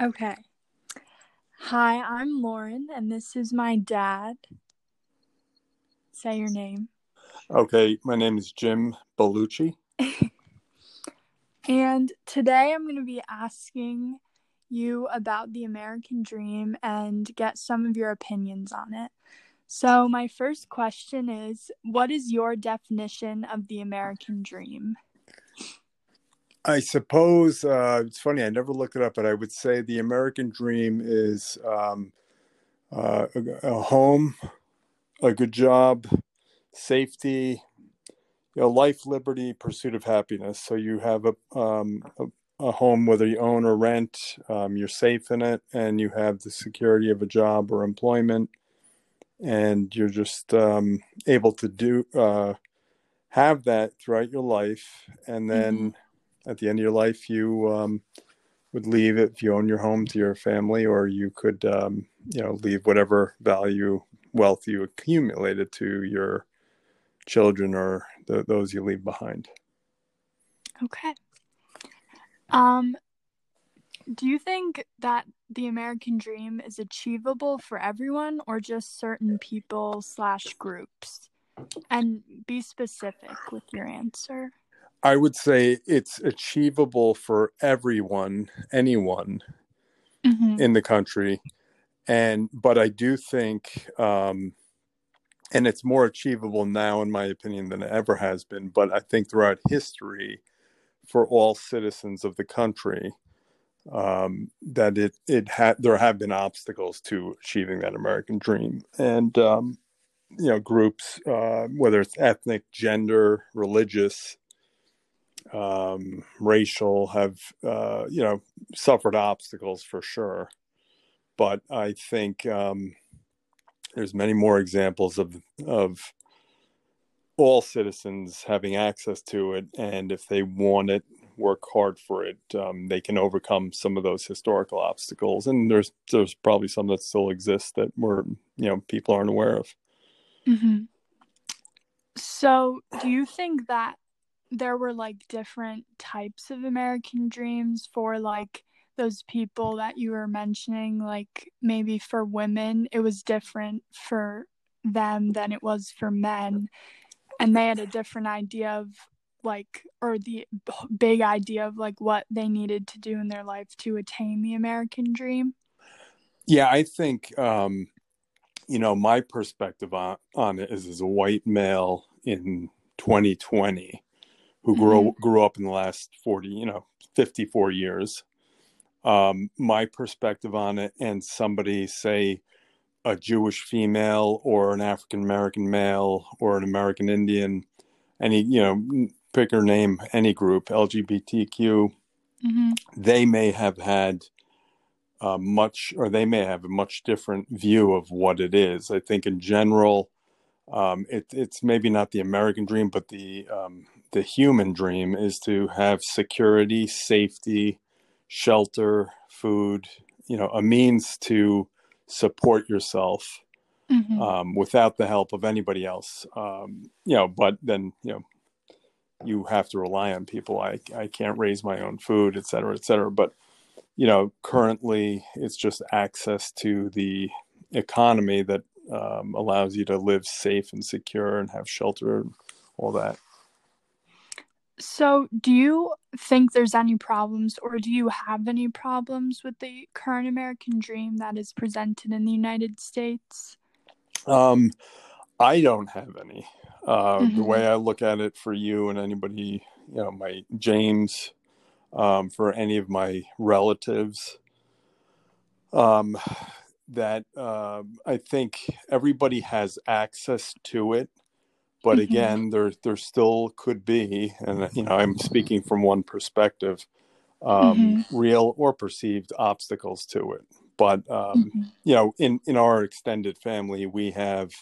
[0.00, 0.34] Okay.
[1.58, 4.36] Hi, I'm Lauren, and this is my dad.
[6.12, 6.88] Say your name.
[7.50, 9.74] Okay, my name is Jim Bellucci.
[11.68, 14.18] And today I'm going to be asking
[14.70, 19.12] you about the American dream and get some of your opinions on it.
[19.66, 24.96] So, my first question is What is your definition of the American dream?
[26.64, 28.42] I suppose uh, it's funny.
[28.42, 32.12] I never looked it up, but I would say the American dream is um,
[32.92, 34.34] uh, a, a home,
[35.22, 36.06] a good job,
[36.72, 37.62] safety,
[38.54, 40.58] you know, life, liberty, pursuit of happiness.
[40.58, 42.26] So you have a um, a,
[42.62, 46.40] a, home, whether you own or rent, um, you're safe in it, and you have
[46.40, 48.50] the security of a job or employment,
[49.42, 52.52] and you're just um, able to do uh,
[53.30, 55.76] have that throughout your life, and then.
[55.78, 55.88] Mm-hmm
[56.46, 58.00] at the end of your life you um,
[58.72, 62.42] would leave if you own your home to your family, or you could, um, you
[62.42, 64.00] know, leave whatever value,
[64.32, 66.46] wealth you accumulated to your
[67.26, 69.48] children or the, those you leave behind.
[70.82, 71.14] Okay.
[72.50, 72.96] Um,
[74.12, 80.00] do you think that the American dream is achievable for everyone, or just certain people
[80.00, 81.28] slash groups?
[81.90, 84.50] And be specific with your answer.
[85.02, 89.40] I would say it's achievable for everyone, anyone
[90.24, 90.60] mm-hmm.
[90.60, 91.40] in the country.
[92.06, 94.52] And, but I do think, um,
[95.52, 98.68] and it's more achievable now, in my opinion, than it ever has been.
[98.68, 100.40] But I think throughout history,
[101.06, 103.12] for all citizens of the country,
[103.90, 109.36] um, that it it had there have been obstacles to achieving that American dream, and
[109.38, 109.78] um,
[110.38, 114.36] you know groups, uh, whether it's ethnic, gender, religious,
[115.52, 118.40] um, racial have uh, you know
[118.74, 120.48] suffered obstacles for sure.
[121.36, 122.94] But i think um,
[123.94, 126.12] there's many more examples of of
[127.36, 131.02] all citizens having access to it and if they want it
[131.40, 135.46] work hard for it um, they can overcome some of those historical obstacles.
[135.46, 138.22] And there's there's probably some that still exist that we're
[138.56, 139.74] you know people aren't aware of.
[140.46, 140.84] Mm-hmm.
[142.16, 143.96] so do you think that
[144.50, 148.64] there were like different types of American dreams for like
[148.96, 154.46] those people that you were mentioning like maybe for women it was different for
[154.84, 156.68] them than it was for men
[157.38, 158.88] and they had a different idea of
[159.42, 160.46] like or the
[160.96, 164.54] big idea of like what they needed to do in their life to attain the
[164.54, 165.54] American dream.
[166.46, 167.88] Yeah, I think um
[168.68, 172.68] you know my perspective on on it is as a white male in
[172.98, 174.02] 2020
[174.64, 175.20] who grew mm-hmm.
[175.22, 178.24] grew up in the last 40 you know 54 years
[179.02, 182.42] um, my perspective on it and somebody say
[183.04, 187.64] a jewish female or an african american male or an american indian
[188.20, 192.70] any you know pick or name any group lgbtq mm-hmm.
[192.96, 194.24] they may have had
[195.22, 199.00] uh, much or they may have a much different view of what it is i
[199.00, 200.10] think in general
[200.72, 205.38] um, it, it's maybe not the american dream but the um, the human dream is
[205.40, 207.78] to have security, safety,
[208.28, 209.86] shelter, food,
[210.26, 211.68] you know, a means to
[212.06, 213.40] support yourself
[213.90, 214.20] mm-hmm.
[214.20, 216.26] um, without the help of anybody else.
[216.36, 218.22] Um, you know, but then, you know,
[219.24, 220.60] you have to rely on people.
[220.60, 223.10] I, I can't raise my own food, et cetera, et cetera.
[223.10, 223.34] But,
[223.96, 227.28] you know, currently it's just access to the
[227.72, 232.34] economy that um, allows you to live safe and secure and have shelter and
[232.76, 233.18] all that.
[234.80, 239.88] So, do you think there's any problems, or do you have any problems with the
[239.94, 243.56] current American dream that is presented in the United States?
[244.26, 244.70] Um,
[245.38, 246.46] I don't have any.
[246.86, 247.36] Uh, mm-hmm.
[247.36, 251.32] The way I look at it for you and anybody, you know, my James,
[251.92, 254.38] um, for any of my relatives,
[255.72, 256.16] um,
[256.88, 261.10] that uh, I think everybody has access to it
[261.82, 262.12] but mm-hmm.
[262.12, 266.86] again there there still could be and you know i'm speaking from one perspective
[267.42, 268.16] um, mm-hmm.
[268.16, 270.42] real or perceived obstacles to it
[270.76, 271.62] but um, mm-hmm.
[271.84, 274.52] you know in in our extended family we have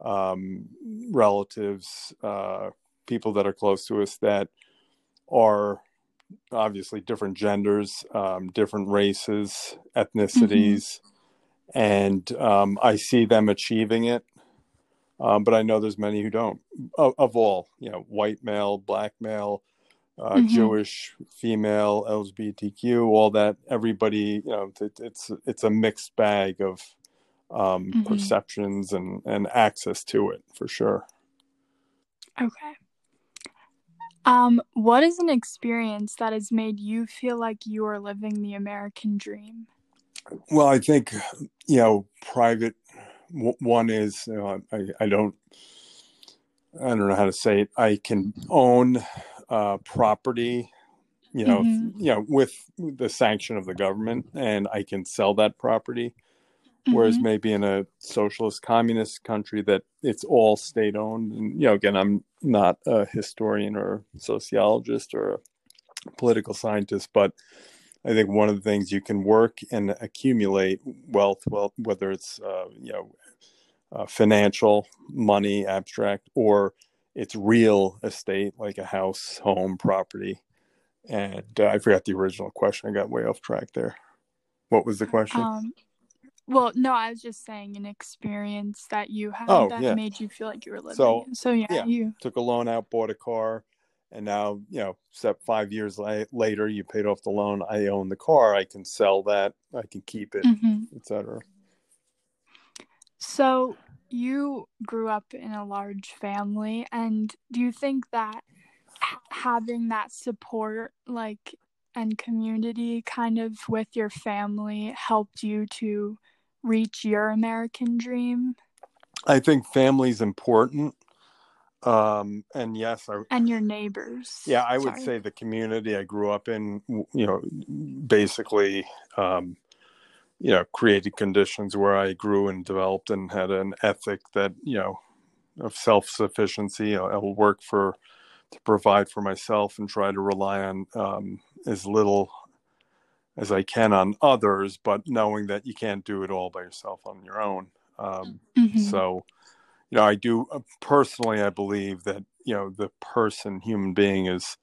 [0.00, 0.66] um,
[1.10, 2.70] relatives uh,
[3.06, 4.48] people that are close to us that
[5.28, 5.80] are
[6.52, 11.00] obviously different genders um, different races ethnicities
[11.74, 11.78] mm-hmm.
[11.78, 14.24] and um, i see them achieving it
[15.20, 16.60] um, but I know there's many who don't.
[16.98, 19.62] Of, of, all, you know, white male, black male,
[20.18, 20.48] uh, Mhm.
[20.48, 23.56] Jewish, female, LGBTQ, all that.
[23.70, 26.80] Everybody, you know, it, it's it's a mixed bag of
[27.50, 28.04] um, Mhm.
[28.06, 31.06] perceptions and and access to it for sure.
[32.40, 32.74] Okay.
[34.26, 38.54] Um, what is an experience that has made you feel like you are living the
[38.54, 39.68] American dream?
[40.50, 41.14] Well, I think
[41.66, 42.74] you know, private.
[43.32, 45.34] One is you know, I I don't
[46.82, 47.70] I don't know how to say it.
[47.76, 48.98] I can own
[49.50, 50.70] uh, property,
[51.32, 51.94] you know, Mhm.
[51.98, 56.14] you know, with the sanction of the government, and I can sell that property.
[56.90, 57.22] Whereas Mhm.
[57.22, 61.32] maybe in a socialist communist country that it's all state owned.
[61.32, 65.38] And you know, again, I'm not a historian or sociologist or a
[66.18, 67.32] political scientist, but
[68.06, 72.38] I think one of the things you can work and accumulate wealth, well, whether it's
[72.40, 73.14] uh, you know
[73.92, 76.74] uh, financial money, abstract, or
[77.14, 80.40] it's real estate like a house, home, property.
[81.08, 82.90] And uh, I forgot the original question.
[82.90, 83.96] I got way off track there.
[84.68, 85.40] What was the question?
[85.40, 85.72] Um,
[86.48, 89.94] well, no, I was just saying an experience that you had Oh, that yeah.
[89.94, 90.96] made you feel like you were living.
[90.96, 91.84] So, so yeah, yeah.
[91.86, 92.14] you.
[92.20, 93.64] Took a loan out, bought a car,
[94.12, 97.62] and now you know, step five years la- later, you paid off the loan.
[97.68, 98.54] I own the car.
[98.54, 99.54] I can sell that.
[99.74, 101.40] I can keep it, hmm etc.
[103.18, 103.76] So
[104.08, 108.42] you grew up in a large family, and do you think that
[109.30, 111.54] having that support, like,
[111.94, 116.18] and community kind of with your family helped you to
[116.62, 118.54] reach your American dream?
[119.26, 120.94] I think family's important.
[121.82, 124.42] Um, and yes, I, And your neighbors.
[124.46, 127.40] Yeah, I would say the community I grew up in you know,
[128.06, 128.86] basically,
[129.16, 129.56] um,
[130.40, 134.78] you know, created conditions where I grew and developed and had an ethic that, you
[134.78, 135.00] know,
[135.60, 136.96] of self sufficiency.
[136.96, 137.96] I will work for
[138.52, 142.30] to provide for myself and try to rely on um, as little
[143.36, 147.00] as I can on others, but knowing that you can't do it all by yourself
[147.06, 147.68] on your own.
[147.98, 148.78] Um, Mhm.
[148.78, 149.24] so,
[149.90, 154.26] you know, I do uh, personally, I believe that, you know, the person, human being
[154.26, 154.56] is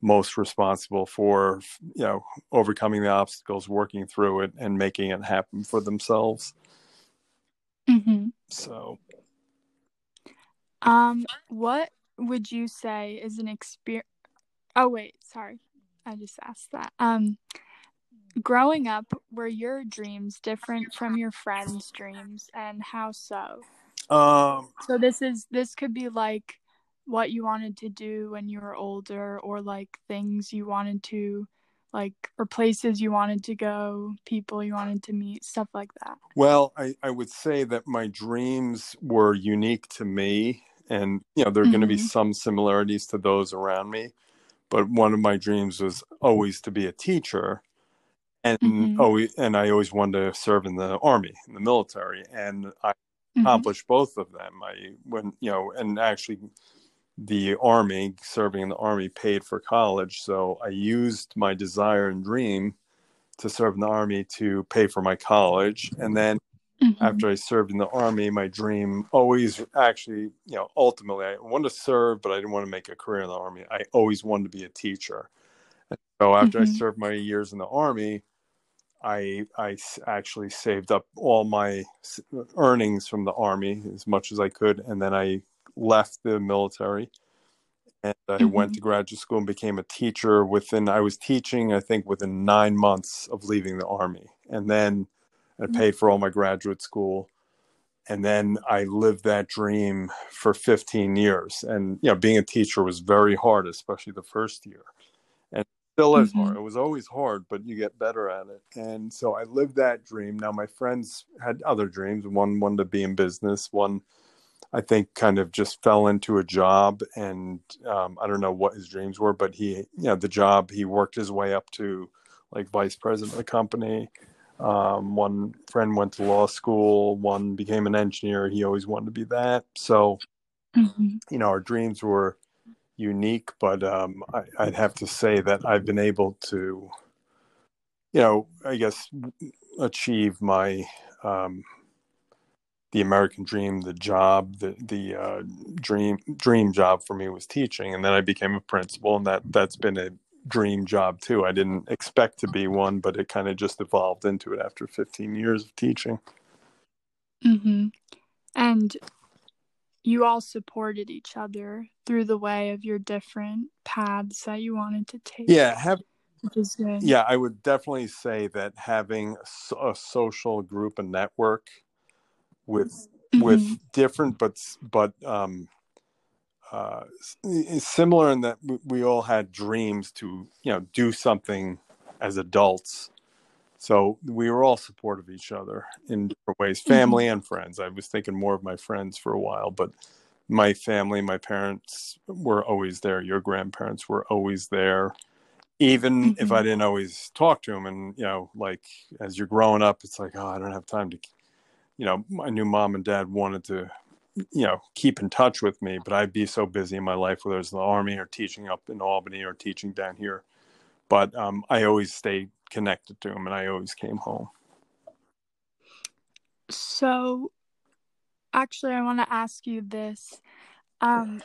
[0.00, 1.60] most responsible for,
[1.94, 6.54] you know, overcoming the obstacles, working through it, and making it happen for themselves.
[7.88, 8.32] Mhm.
[8.48, 8.98] So,
[10.82, 14.06] Um, what would you say is an experience?
[14.76, 15.58] Oh wait, sorry,
[16.06, 16.92] I just asked that.
[16.98, 17.38] Um,
[18.40, 23.62] growing up, were your dreams different from your friends' dreams, and how so?
[24.10, 26.54] Um, So this is this could be like
[27.04, 31.46] what you wanted to do when you were older, or like things you wanted to,
[31.92, 36.18] like, or places you wanted to go, people you wanted to meet, stuff like that.
[36.34, 41.50] well, I, I would say that my dreams were unique to me, and you know,
[41.50, 44.10] there are going to be some similarities to those around me.
[44.70, 47.62] But one of my dreams was always to be a teacher,
[48.44, 48.98] and Mhm.
[48.98, 52.92] always, and I always wanted to serve in the army, in the military, and I
[53.44, 53.86] Mhm.
[53.86, 54.62] both of them.
[54.62, 56.38] I when you know, and actually,
[57.18, 62.24] the army serving in the army paid for college, so I used my desire and
[62.24, 62.74] dream
[63.38, 66.38] to serve in the army to pay for my college, and then
[66.82, 66.96] Mhm.
[67.02, 71.70] after I served in the army, my dream always actually, you know, ultimately I wanted
[71.70, 73.64] to serve, but I didn't want to make a career in the army.
[73.70, 75.30] I always wanted to be a teacher.
[75.90, 76.76] And so after I Mhm.
[76.78, 78.22] served my years in the army,
[79.02, 81.84] I I actually saved up all my
[82.56, 85.42] earnings from the army as much as I could, and then I
[85.76, 87.10] left the military
[88.02, 88.74] and I went Mhm.
[88.74, 90.44] to graduate school and became a teacher.
[90.44, 95.08] Within I was teaching, I think, within nine months of leaving the army, and then
[95.60, 97.28] I paid for all my graduate school,
[98.08, 101.64] and then I lived that dream for 15 years.
[101.64, 104.84] And you know, being a teacher was very hard, especially the first year,
[105.98, 106.54] still is hard.
[106.54, 106.56] Mhm.
[106.56, 108.62] It was always hard, but you get better at it.
[108.76, 110.38] And so I lived that dream.
[110.38, 112.26] Now my friends had other dreams.
[112.26, 113.72] One wanted to be in business.
[113.72, 114.02] One
[114.72, 118.74] I think kind of just fell into a job and um, I don't know what
[118.74, 122.10] his dreams were, but he, you know, the job he worked his way up to
[122.52, 124.10] like vice president of the company.
[124.60, 128.48] Um, one friend went to law school, one became an engineer.
[128.48, 129.64] He always wanted to be that.
[129.76, 130.18] So,
[130.76, 131.20] Mhm.
[131.30, 132.38] you know, our dreams were
[132.98, 136.90] unique, but um, I, I'd have to say that I've been able to,
[138.12, 139.08] you know, I guess
[139.80, 140.84] achieve my
[141.22, 141.64] um,
[142.92, 145.42] the American dream, the job, the the uh,
[145.76, 149.42] dream dream job for me was teaching, and then I became a principal, and that
[149.46, 150.10] that's been a
[150.46, 151.44] dream job too.
[151.44, 154.86] I didn't expect to be one, but it kind of just evolved into it after
[154.86, 156.18] 15 years of teaching.
[157.44, 157.92] Mhm.
[158.54, 158.96] And
[160.04, 165.06] you all supported each other through the way of your different paths that you wanted
[165.08, 165.48] to take.
[165.48, 166.00] Yeah, have
[166.42, 167.02] which is good.
[167.02, 169.36] yeah, I would definitely say that having
[169.82, 171.68] a, social group and network
[172.66, 173.08] with
[173.40, 173.80] with Mhm.
[173.92, 175.68] different but but um
[176.70, 177.04] uh
[177.78, 181.78] similar in that we all had dreams to you know do something
[182.20, 183.10] as adults
[183.78, 187.80] so we were all supportive of each other in different ways family and friends.
[187.80, 189.90] I was thinking more of my friends for a while but
[190.48, 193.20] my family my parents were always there.
[193.22, 195.12] Your grandparents were always there.
[195.80, 196.56] Even if Mhm.
[196.56, 198.84] i didn't always talk to them and you know like
[199.20, 201.18] as you're growing up it's like oh i don't have time to
[201.98, 203.90] you know i knew mom and dad wanted to
[204.52, 207.44] you know keep in touch with me but i'd be so busy in my life
[207.44, 210.44] whether it's the army or teaching up in albany or teaching down here.
[211.08, 214.48] But um, i always stayed connected to him, and i always came home
[216.70, 217.50] So,
[218.52, 220.40] actually, I want to ask you this.
[221.00, 221.42] Um,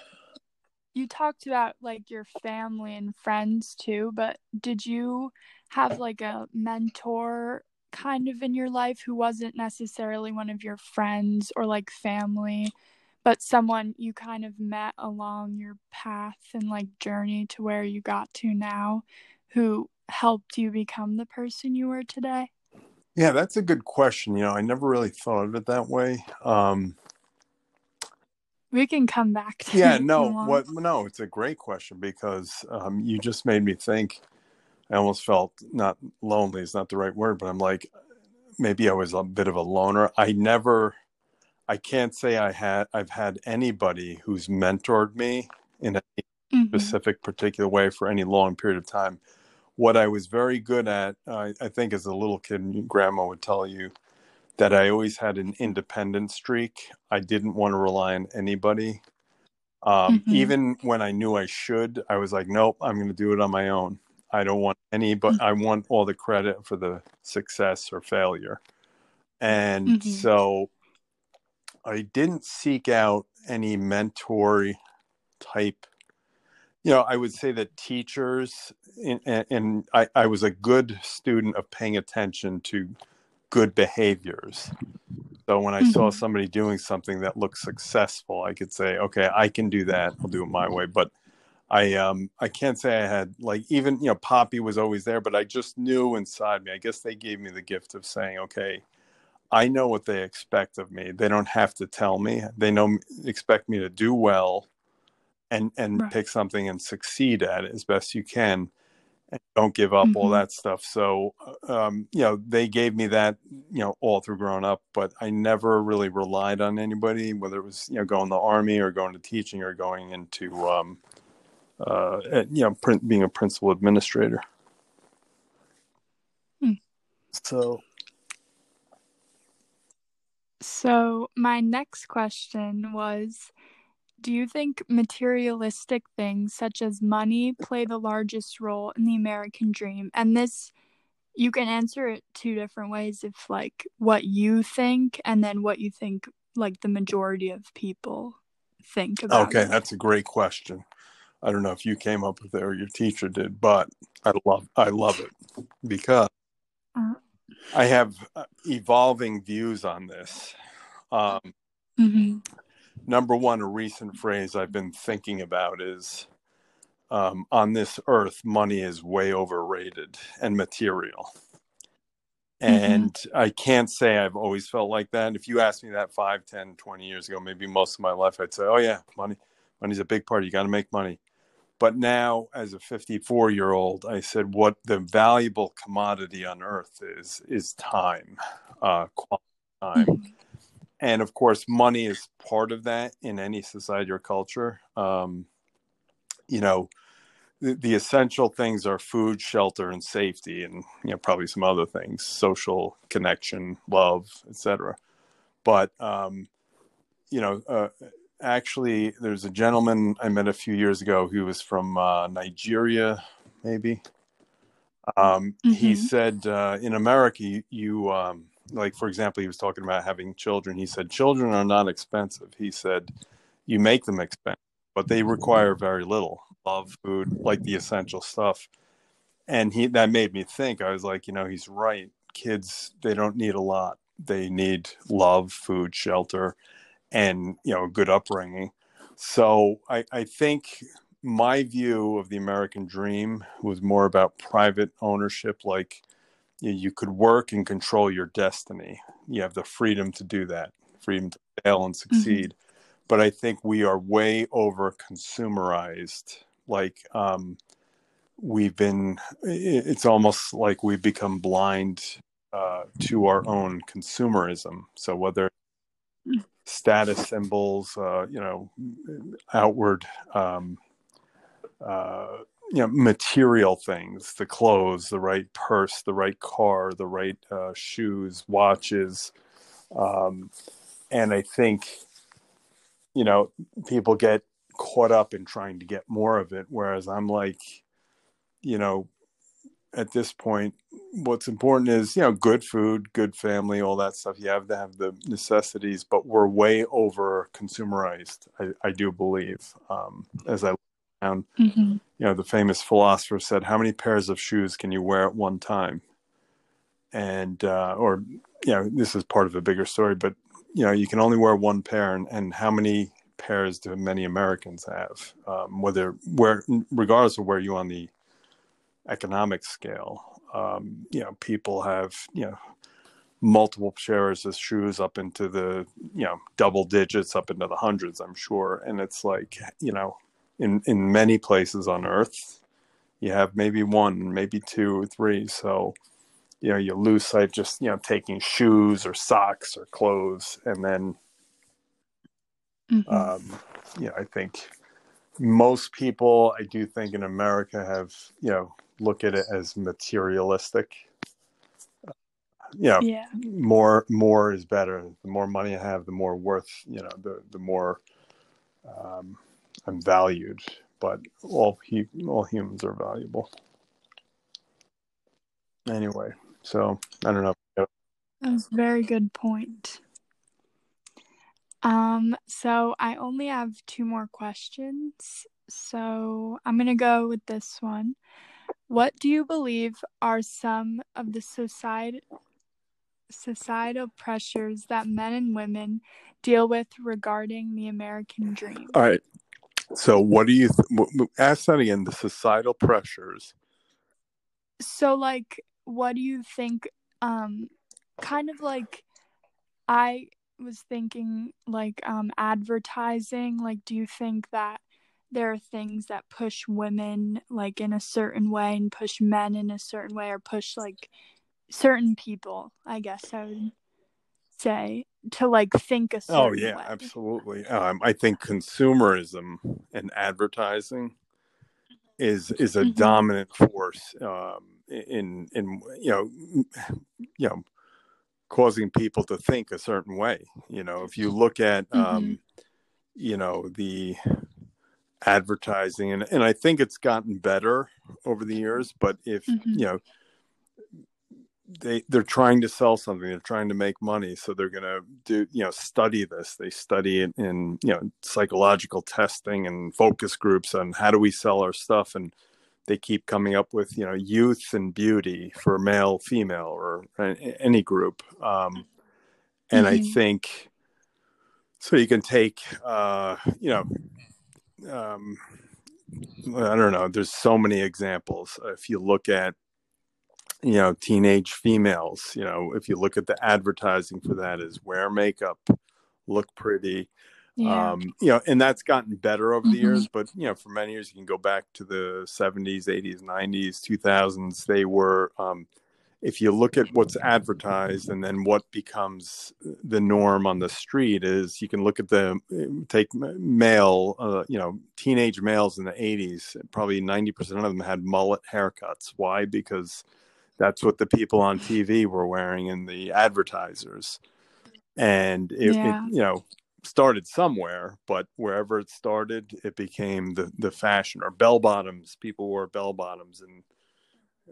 [0.94, 5.32] you talked about like your family and friends too, but did you
[5.70, 10.78] have like a mentor kind of in your life who wasn't necessarily one of your
[10.78, 12.68] friends or like family,
[13.24, 18.02] but someone you kind of met along your path and like journey to where you
[18.02, 19.04] got to now
[19.54, 22.50] who helped you become the person you were today?
[23.16, 24.36] yeah that's a good question.
[24.36, 26.24] You know i never really thought of it that way.
[26.44, 26.96] Um,
[28.72, 31.58] We can come back to yeah it if you no what no it's a great
[31.58, 34.22] question because um, you just made me think.
[34.92, 37.90] I almost felt not lonely is not the right word but i'm like
[38.60, 40.12] maybe i was a bit of a loner.
[40.18, 40.94] I never
[41.68, 45.48] i can't say i had i've had anybody who's mentored me
[45.80, 46.02] in a
[46.54, 46.68] Mhm.
[46.68, 49.20] specific particular way for any long period of time
[49.76, 53.42] what i was very good at i, I think as a little kid grandma would
[53.42, 53.92] tell you
[54.58, 56.90] that i always had an independent streak.
[57.10, 59.02] I didn't want to rely on anybody.
[59.82, 60.34] Um, Mhm.
[60.34, 63.42] even when i knew i should i was like nope i'm going to do it
[63.42, 64.00] on my own.
[64.32, 68.62] I don't want any but i want all the credit for the success or failure.
[69.42, 70.04] And Mhm.
[70.04, 70.70] so
[71.84, 74.72] i didn't seek out any mentor
[75.40, 75.86] type
[76.84, 78.74] you know i would say that teachers
[79.06, 79.22] and,
[79.52, 82.90] and I, I was a good student of paying attention to
[83.52, 84.74] good behaviors.
[85.50, 86.12] So when i saw Mhm.
[86.12, 90.16] somebody doing something that looked successful i could say okay i can do that.
[90.24, 90.88] I'll do it my way.
[90.88, 91.12] But
[91.72, 95.22] i um i can't say i had like even you know poppy was always there
[95.22, 96.72] but i just knew inside me.
[96.74, 98.84] I guess they gave me the gift of saying okay
[99.52, 101.12] i know what they expect of me.
[101.14, 102.44] They don't have to tell me.
[102.58, 104.68] They know expect me to do well
[105.54, 106.12] and and Right.
[106.12, 108.70] pick something and succeed at it as best you can
[109.30, 110.32] and don't give up all Mhm.
[110.32, 111.34] that stuff so
[111.68, 113.38] um you know they gave me that
[113.72, 117.64] you know all through growing up but i never really relied on anybody whether it
[117.64, 120.98] was you know going to the army or going to teaching or going into um
[121.80, 122.20] uh
[122.52, 124.42] you know print, being a principal administrator
[126.62, 126.74] Hmm.
[127.44, 127.82] so
[130.66, 133.52] So, my next question was
[134.24, 139.74] Do you think materialistic things such as money play the largest role in the American
[139.74, 140.12] dream?
[140.14, 140.72] And this,
[141.36, 145.80] you can answer it two different ways if, like, what you think, and then what
[145.80, 148.36] you think, like, the majority of people
[148.86, 149.70] think about okay it.
[149.70, 150.84] that's a great question
[151.42, 153.90] i don't know if you came up with it or your teacher did but
[154.26, 156.28] i love i love it because
[156.96, 157.14] Uh,
[157.76, 160.54] I have uh, evolving views on this.
[161.12, 161.40] Um,
[161.98, 162.38] hmm
[163.08, 166.28] number one, a recent phrase I've been thinking about is
[167.12, 171.30] um, on this earth, money is way overrated and material.
[172.60, 175.36] And I can't say I've always felt like that.
[175.36, 178.40] If you asked me that 5, 10, 20 years ago, maybe most of my life,
[178.40, 179.36] I'd say, oh, yeah, money,
[179.82, 180.46] money's a big part.
[180.46, 181.20] You got to make money.
[181.78, 187.02] But now, as a 54 year old, I said, what the valuable commodity on earth
[187.02, 188.38] is, is time,
[188.82, 189.44] uh, quality
[189.82, 190.06] time.
[190.06, 190.34] Mhm.
[191.04, 194.80] And of course, money is part of that in any society or culture.
[194.96, 195.48] Um,
[196.48, 196.90] you know,
[197.60, 201.86] the, the essential things are food, shelter, and safety, and you know probably some other
[201.86, 204.96] things, social connection, love, etc.
[205.66, 206.48] But um,
[207.32, 207.90] you know, uh,
[208.42, 213.22] actually, there's a gentleman I met a few years ago who was from uh, Nigeria,
[213.62, 214.02] maybe.
[215.18, 215.98] Um, He Mhm.
[215.98, 220.36] said uh, in America, you, you um, like, for example, he was talking about having
[220.36, 220.78] children.
[220.78, 222.50] He said children are not expensive.
[222.58, 223.10] He said
[223.66, 224.60] you make them expensive,
[224.96, 228.68] but they require very little love, food, like the essential stuff.
[229.48, 230.82] And he that made me think.
[230.82, 232.10] I was like, you know, he's right.
[232.34, 233.98] Kids, they don't need a lot.
[234.24, 236.56] They need love, food, shelter,
[237.12, 238.72] and you know a good upbringing.
[239.16, 240.84] So I, I think
[241.24, 246.02] my view of the American dream was more about private ownership, like
[246.62, 249.00] you, you could work and control your destiny.
[249.28, 252.50] You have the freedom to do that, freedom to fail and succeed.
[252.50, 253.06] Mm-hmm.
[253.08, 256.38] But I think we are way over consumerized.
[256.68, 257.58] Like um,
[258.42, 262.18] we've been, it's almost like we've become blind
[262.54, 264.84] uh, to our own consumerism.
[264.96, 265.50] So whether
[266.66, 268.72] status symbols, uh, you know,
[269.54, 270.78] outward, um,
[271.86, 272.38] uh,
[272.74, 277.72] you know, material things, the clothes, the right purse, the right car, the right uh,
[277.76, 279.32] shoes, watches.
[279.96, 280.50] Um,
[281.12, 281.88] and I think,
[283.14, 283.52] you know,
[283.88, 284.42] people get
[284.76, 286.66] caught up in trying to get more of it.
[286.68, 287.62] Whereas I'm like,
[288.64, 289.08] you know,
[289.94, 290.74] at this point,
[291.12, 294.40] what's important is, you know, good food, good family, all that stuff.
[294.40, 299.76] You have to have the necessities, but we're way over consumerized, I, I do believe.
[299.92, 300.74] Um, as I
[301.24, 301.94] around, mm-hmm.
[301.94, 305.36] you know, the famous philosopher said, How many pairs of shoes can you wear at
[305.36, 306.02] one time?
[307.12, 308.24] And, uh, or,
[308.66, 310.34] you know, this is part of a bigger story, but,
[310.74, 314.24] you know, you can only wear one pair, and, and how many pairs do many
[314.26, 315.34] Americans have?
[315.48, 318.10] Um, whether, where, regardless of where you on the
[319.10, 320.40] economic scale.
[320.54, 322.58] Um, you know, people have you know
[323.42, 328.20] multiple pairs of shoes up into the you know double digits, up into the hundreds.
[328.20, 330.18] I'm sure, and it's like you know,
[330.60, 332.62] in in many places on Earth,
[333.20, 335.48] you have maybe one, maybe two or three.
[335.48, 335.94] So
[336.62, 340.84] you know, you lose sight just you know taking shoes or socks or clothes, and
[340.84, 341.16] then
[342.92, 343.14] mm-hmm.
[343.14, 343.60] um,
[344.00, 344.70] yeah, I think
[345.40, 350.94] most people I do think in America have, you know, look at it as materialistic.
[352.76, 353.26] You know, yeah.
[353.36, 355.04] more more is better.
[355.22, 356.70] The more money I have, the more worth.
[356.86, 358.02] You know, the the more
[358.88, 359.38] um,
[359.86, 360.60] I'm valued.
[361.00, 363.50] But all he, all humans are valuable.
[365.90, 367.54] Anyway, so I don't know.
[368.42, 370.00] That's a very good point.
[371.82, 375.46] Um, so I only have two more questions.
[375.70, 378.16] So I'm gonna go with this one.
[378.88, 382.22] What do you believe are some of the society,
[383.32, 386.02] societal pressures that men and women
[386.42, 388.88] deal with regarding the American dream?
[388.94, 389.22] All right.
[389.96, 392.04] So, what do you th- ask that again?
[392.04, 393.54] The societal pressures.
[394.82, 396.88] So, like, what do you think?
[397.22, 397.70] Um,
[398.22, 399.04] kind of like,
[399.88, 400.28] I
[400.60, 403.58] was thinking, like, um, advertising.
[403.58, 404.82] Like, do you think that
[405.34, 409.72] there are things that push women like in a certain way and push men in
[409.72, 411.10] a certain way or push like
[411.72, 413.72] certain people i guess i would
[414.58, 416.50] say to like think a certain way.
[416.50, 416.84] oh yeah way.
[416.88, 419.56] absolutely um, i think consumerism
[419.94, 421.16] and advertising
[422.20, 422.92] is is a mm-hmm.
[422.92, 426.30] dominant force um, in in you know
[427.38, 427.64] you know
[428.50, 432.16] causing people to think a certain way you know if you look at mm-hmm.
[432.16, 432.40] um
[433.16, 434.16] you know the
[435.26, 437.90] advertising and, and i think it's gotten better
[438.26, 439.80] over the years but if mm-hmm.
[439.80, 440.00] you know
[441.80, 445.00] they they're trying to sell something they're trying to make money so they're going to
[445.24, 450.36] do you know study this they study it in you know psychological testing and focus
[450.36, 452.34] groups on how do we sell our stuff and
[452.86, 457.06] they keep coming up with you know youth and beauty for male female or
[457.60, 458.86] any group um,
[459.72, 459.96] and mm-hmm.
[459.96, 460.70] i think
[461.80, 463.86] so you can take uh, you know
[464.92, 465.38] um,
[466.56, 467.08] I don't know.
[467.08, 468.60] There's so many examples.
[468.66, 469.56] If you look at,
[470.64, 474.84] you know, teenage females, you know, if you look at the advertising for that is
[474.84, 475.60] wear makeup,
[476.28, 477.10] look pretty,
[477.56, 477.92] yeah.
[477.92, 479.74] um, you know, and that's gotten better over mm-hmm.
[479.74, 480.08] the years.
[480.08, 483.82] But you know, for many years, you can go back to the 70s, 80s, 90s,
[483.82, 484.66] 2000s.
[484.66, 485.68] They were um,
[486.24, 489.52] if you look at what's advertised and then what becomes
[489.84, 492.40] the norm on the street is you can look at the
[492.88, 498.06] take male uh, you know teenage males in the 80s probably 90% of them had
[498.06, 500.06] mullet haircuts why because
[500.58, 504.20] that's what the people on tv were wearing in the advertisers
[504.98, 506.06] and it, yeah.
[506.06, 506.44] it you know
[506.84, 512.48] started somewhere but wherever it started it became the the fashion or bell bottoms people
[512.48, 513.64] wore bell bottoms and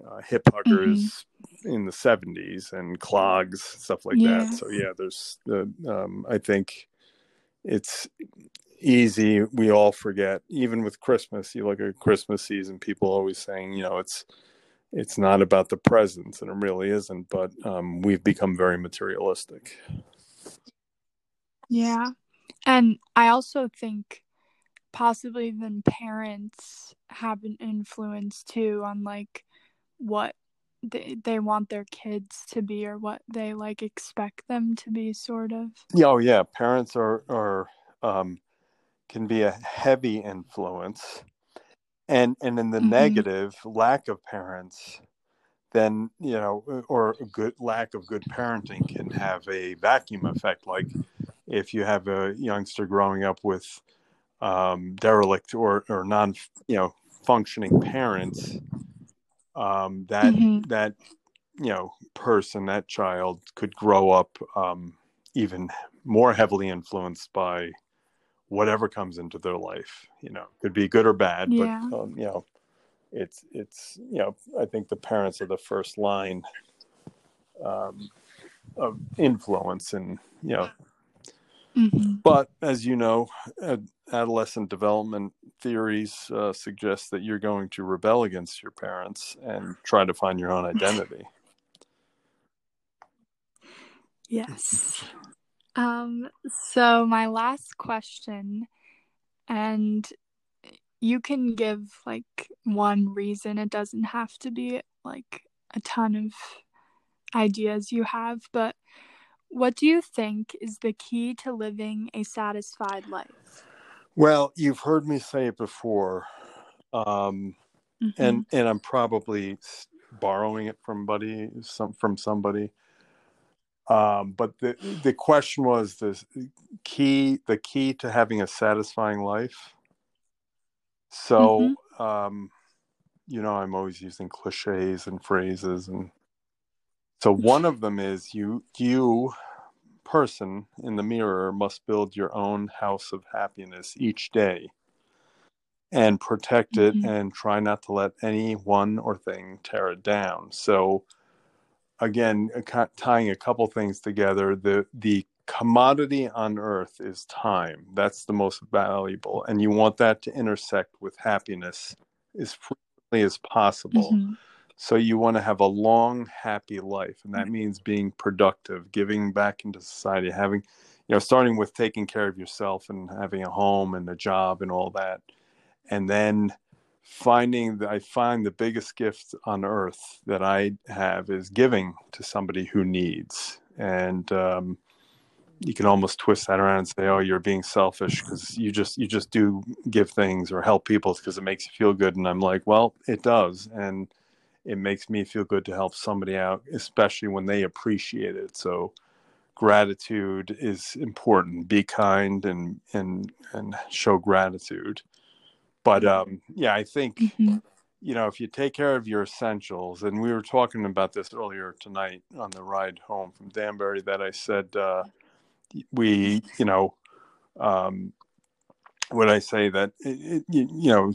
[0.09, 1.25] uh, hip huggers
[1.65, 1.73] mm-hmm.
[1.73, 4.39] in the 70s and clogs stuff like yeah.
[4.39, 6.87] that so yeah there's the um, i think
[7.65, 8.07] it's
[8.79, 13.73] easy we all forget even with christmas you look at christmas season people always saying
[13.73, 14.25] you know it's
[14.93, 19.77] it's not about the presents and it really isn't but um, we've become very materialistic.
[21.69, 22.09] Yeah.
[22.65, 24.21] And I also think
[24.91, 29.45] possibly even parents have an influence too on like
[29.97, 30.35] what
[30.83, 35.13] they, they want their kids to be or what they like expect them to be
[35.13, 35.69] sort of.
[35.93, 36.43] Yeah oh yeah.
[36.43, 37.67] Parents are are
[38.03, 38.39] um
[39.07, 41.23] can be a heavy influence
[42.11, 42.89] and and in the mm-hmm.
[42.89, 45.01] negative lack of parents
[45.71, 50.67] then you know or a good lack of good parenting can have a vacuum effect
[50.67, 50.87] like
[51.47, 53.81] if you have a youngster growing up with
[54.41, 56.33] um, derelict or or non
[56.67, 56.93] you know
[57.23, 58.57] functioning parents
[59.55, 60.59] um, that mm-hmm.
[60.67, 60.93] that
[61.57, 64.93] you know person that child could grow up um,
[65.35, 65.69] even
[66.03, 67.69] more heavily influenced by
[68.51, 71.81] whatever comes into their life you know could be good or bad yeah.
[71.89, 72.43] but um, you know
[73.13, 76.43] it's it's you know i think the parents are the first line
[77.63, 78.09] um,
[78.75, 80.69] of influence and you know
[81.77, 82.15] mm-hmm.
[82.23, 83.25] but as you know
[84.11, 90.03] adolescent development theories uh, suggest that you're going to rebel against your parents and try
[90.03, 91.23] to find your own identity
[94.27, 95.05] yes
[95.75, 96.29] um,
[96.73, 98.67] so my last question,
[99.47, 100.07] and
[100.99, 103.57] you can give like one reason.
[103.57, 106.33] It doesn't have to be like a ton of
[107.33, 108.75] ideas you have, but
[109.49, 113.63] what do you think is the key to living a satisfied life?
[114.15, 116.25] Well, you've heard me say it before,
[116.93, 117.55] um,
[118.01, 118.21] mm-hmm.
[118.21, 119.57] and and I'm probably
[120.19, 122.71] borrowing it from buddy some from somebody.
[123.91, 126.23] Um, but the the question was the
[126.85, 129.73] key the key to having a satisfying life.
[131.09, 132.01] So, mm-hmm.
[132.01, 132.49] um,
[133.27, 136.09] you know, I'm always using cliches and phrases, and
[137.21, 139.33] so one of them is you you
[140.05, 144.69] person in the mirror must build your own house of happiness each day
[145.91, 147.09] and protect it mm-hmm.
[147.09, 150.49] and try not to let any one or thing tear it down.
[150.51, 151.03] So
[152.01, 152.49] again
[152.97, 157.85] tying a couple things together the the commodity on earth is time.
[157.93, 161.95] That's the most valuable and you want that to intersect with happiness
[162.39, 164.11] as frequently as possible.
[164.13, 164.33] Mm-hmm.
[164.77, 169.31] so you want to have a long happy life and that means being productive giving
[169.31, 170.63] back into society having
[171.07, 174.61] you know starting with taking care of yourself and having a home and a job
[174.61, 175.19] and all that.
[175.89, 176.53] And then
[177.03, 182.23] finding that I find the biggest gift on earth that I have is giving to
[182.23, 183.59] somebody who needs.
[183.77, 184.77] And um,
[185.59, 188.97] you can almost twist that around and say, "Oh, you're being selfish because you just
[188.97, 192.27] you just do give things or help people because it makes you feel good." And
[192.27, 194.07] I'm like, "Well, it does, and
[194.65, 198.93] it makes me feel good to help somebody out, especially when they appreciate it." So
[199.55, 201.67] gratitude is important.
[201.67, 205.01] Be kind and and and show gratitude
[205.83, 207.57] but um, yeah, I think mm-hmm.
[208.01, 211.33] you know if you take care of your essentials, and we were talking about this
[211.33, 214.01] earlier tonight on the ride home from Danbury.
[214.01, 215.03] That I said uh,
[215.91, 216.95] we, you know,
[217.59, 218.13] um,
[219.11, 221.13] would I say that it, you, you, know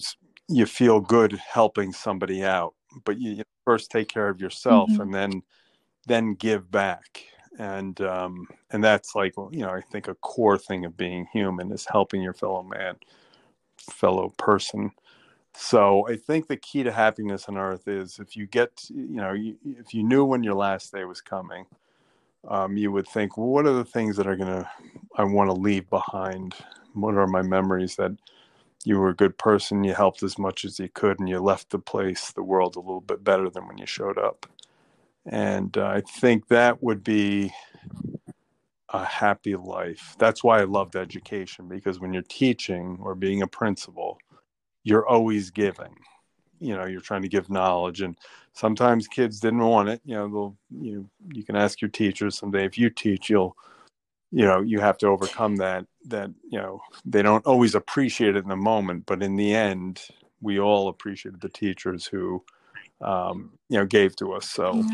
[0.49, 2.75] you feel good helping somebody out,
[3.05, 5.03] but you, you first take care of yourself, mm-hmm.
[5.03, 5.43] and then
[6.07, 7.25] then give back
[7.59, 11.73] and um, and that's like you know I think a core thing of being human
[11.73, 12.97] is helping your fellow man
[13.91, 14.93] fellow person.
[15.55, 19.35] So I think the key to happiness on earth is if you get, you know,
[19.65, 21.67] if you knew when your last day was coming,
[22.47, 24.69] um, you would think, well, what are the things that are going to,
[25.17, 26.55] I want to leave behind?
[26.93, 28.13] What are my memories that
[28.85, 31.71] you were a good person, you helped as much as you could, and you left
[31.71, 34.47] the place, the world a little bit better than when you showed up?
[35.25, 37.53] And uh, I think that would be
[38.91, 40.15] a happy life.
[40.19, 44.19] That's why I loved education because when you're teaching or being a principal,
[44.85, 45.97] you're always giving.
[46.61, 48.17] You know, you're trying to give knowledge, and
[48.53, 50.01] sometimes kids didn't want it.
[50.05, 53.57] You know, they'll you you can ask your teachers someday if you teach, you'll
[54.33, 58.43] you know you have to overcome that that you know they don't always appreciate it
[58.43, 60.03] in the moment but in the end
[60.41, 62.43] we all appreciated the teachers who
[63.03, 64.85] um you know gave to us so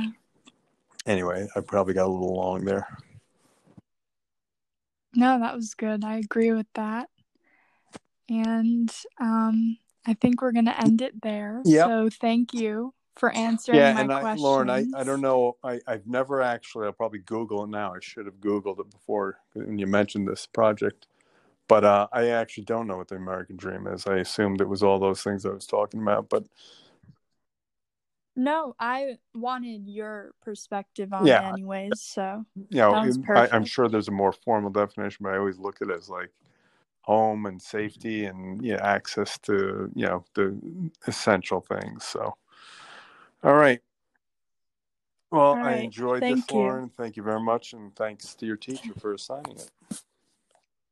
[1.07, 2.87] anyway i probably got a little long there
[5.23, 6.05] no, that was good.
[6.05, 7.09] I agree with that.
[8.29, 11.63] And um, I think we're going to end it there.
[11.65, 11.87] Yep.
[11.87, 14.35] So thank you for answering yeah, my and I.
[14.35, 15.59] Lauren, I, I don't know.
[15.63, 17.95] I, I've never actually, I'll probably Google it now.
[17.95, 21.07] I should have Googled it before when you mentioned this project.
[21.69, 24.09] But uh, I actually don't know what the American dream is.
[24.09, 26.29] I assumed it was all those things I was talking about.
[26.29, 26.47] But
[28.35, 31.41] No, I wanted your perspective on Yeah.
[31.41, 32.01] it anyways.
[32.01, 32.95] So You know,
[33.35, 36.09] I, I'm sure there's a more formal definition, but I always look at it as
[36.09, 36.31] like
[37.03, 40.59] home and safety and yeah, access to you know the
[41.07, 42.05] essential things.
[42.05, 42.35] So,
[43.45, 43.81] all right.
[45.31, 46.57] Well, All I enjoyed Thank this, you.
[46.57, 46.91] Lauren.
[46.97, 49.71] Thank you very much, and thanks to your teacher for assigning it.